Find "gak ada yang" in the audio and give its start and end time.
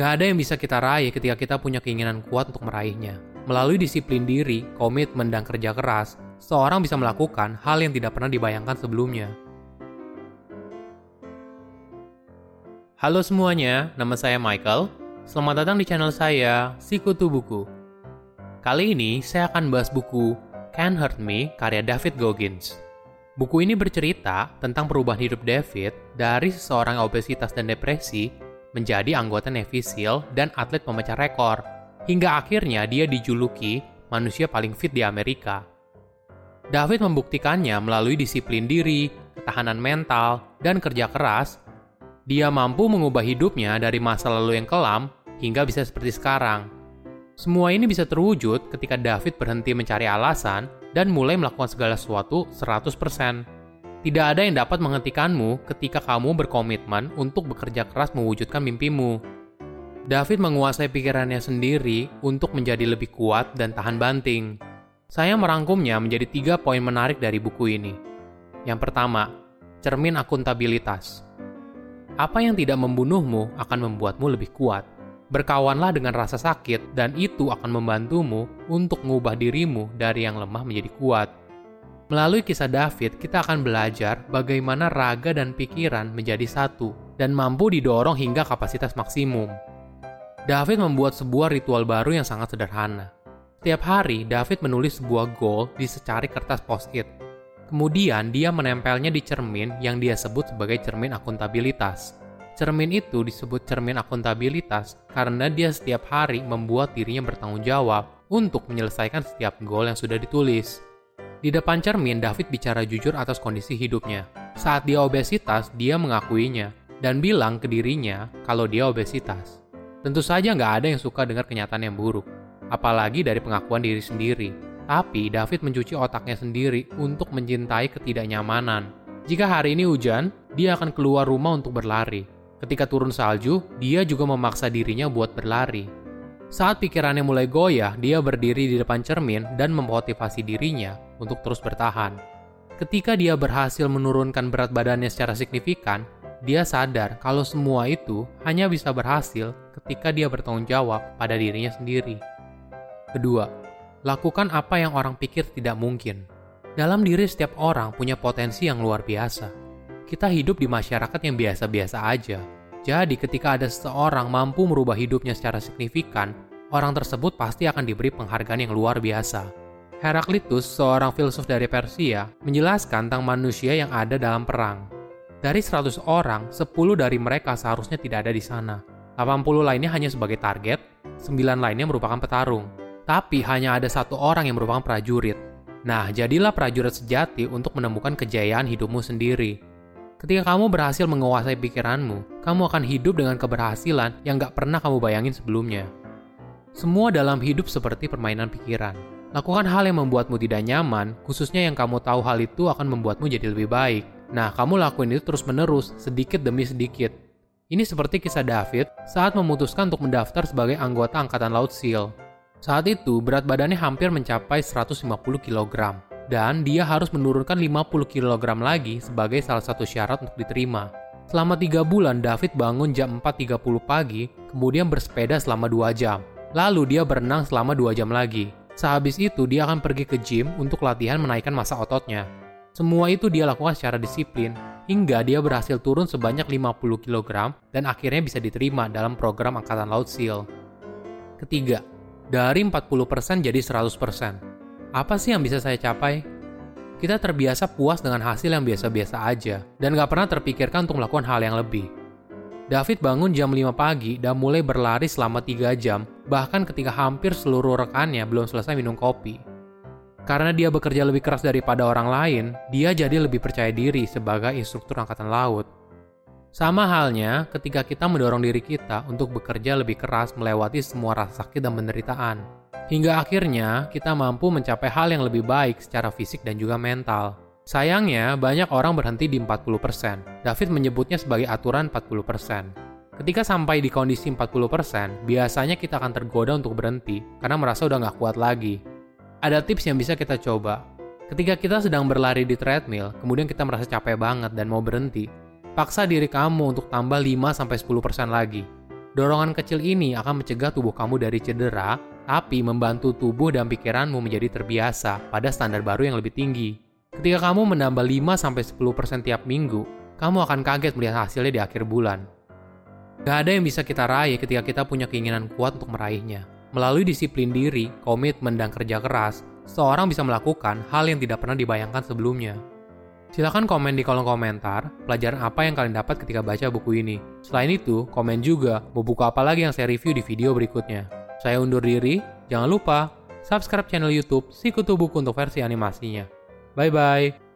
0.00-0.40, 313.26-313.66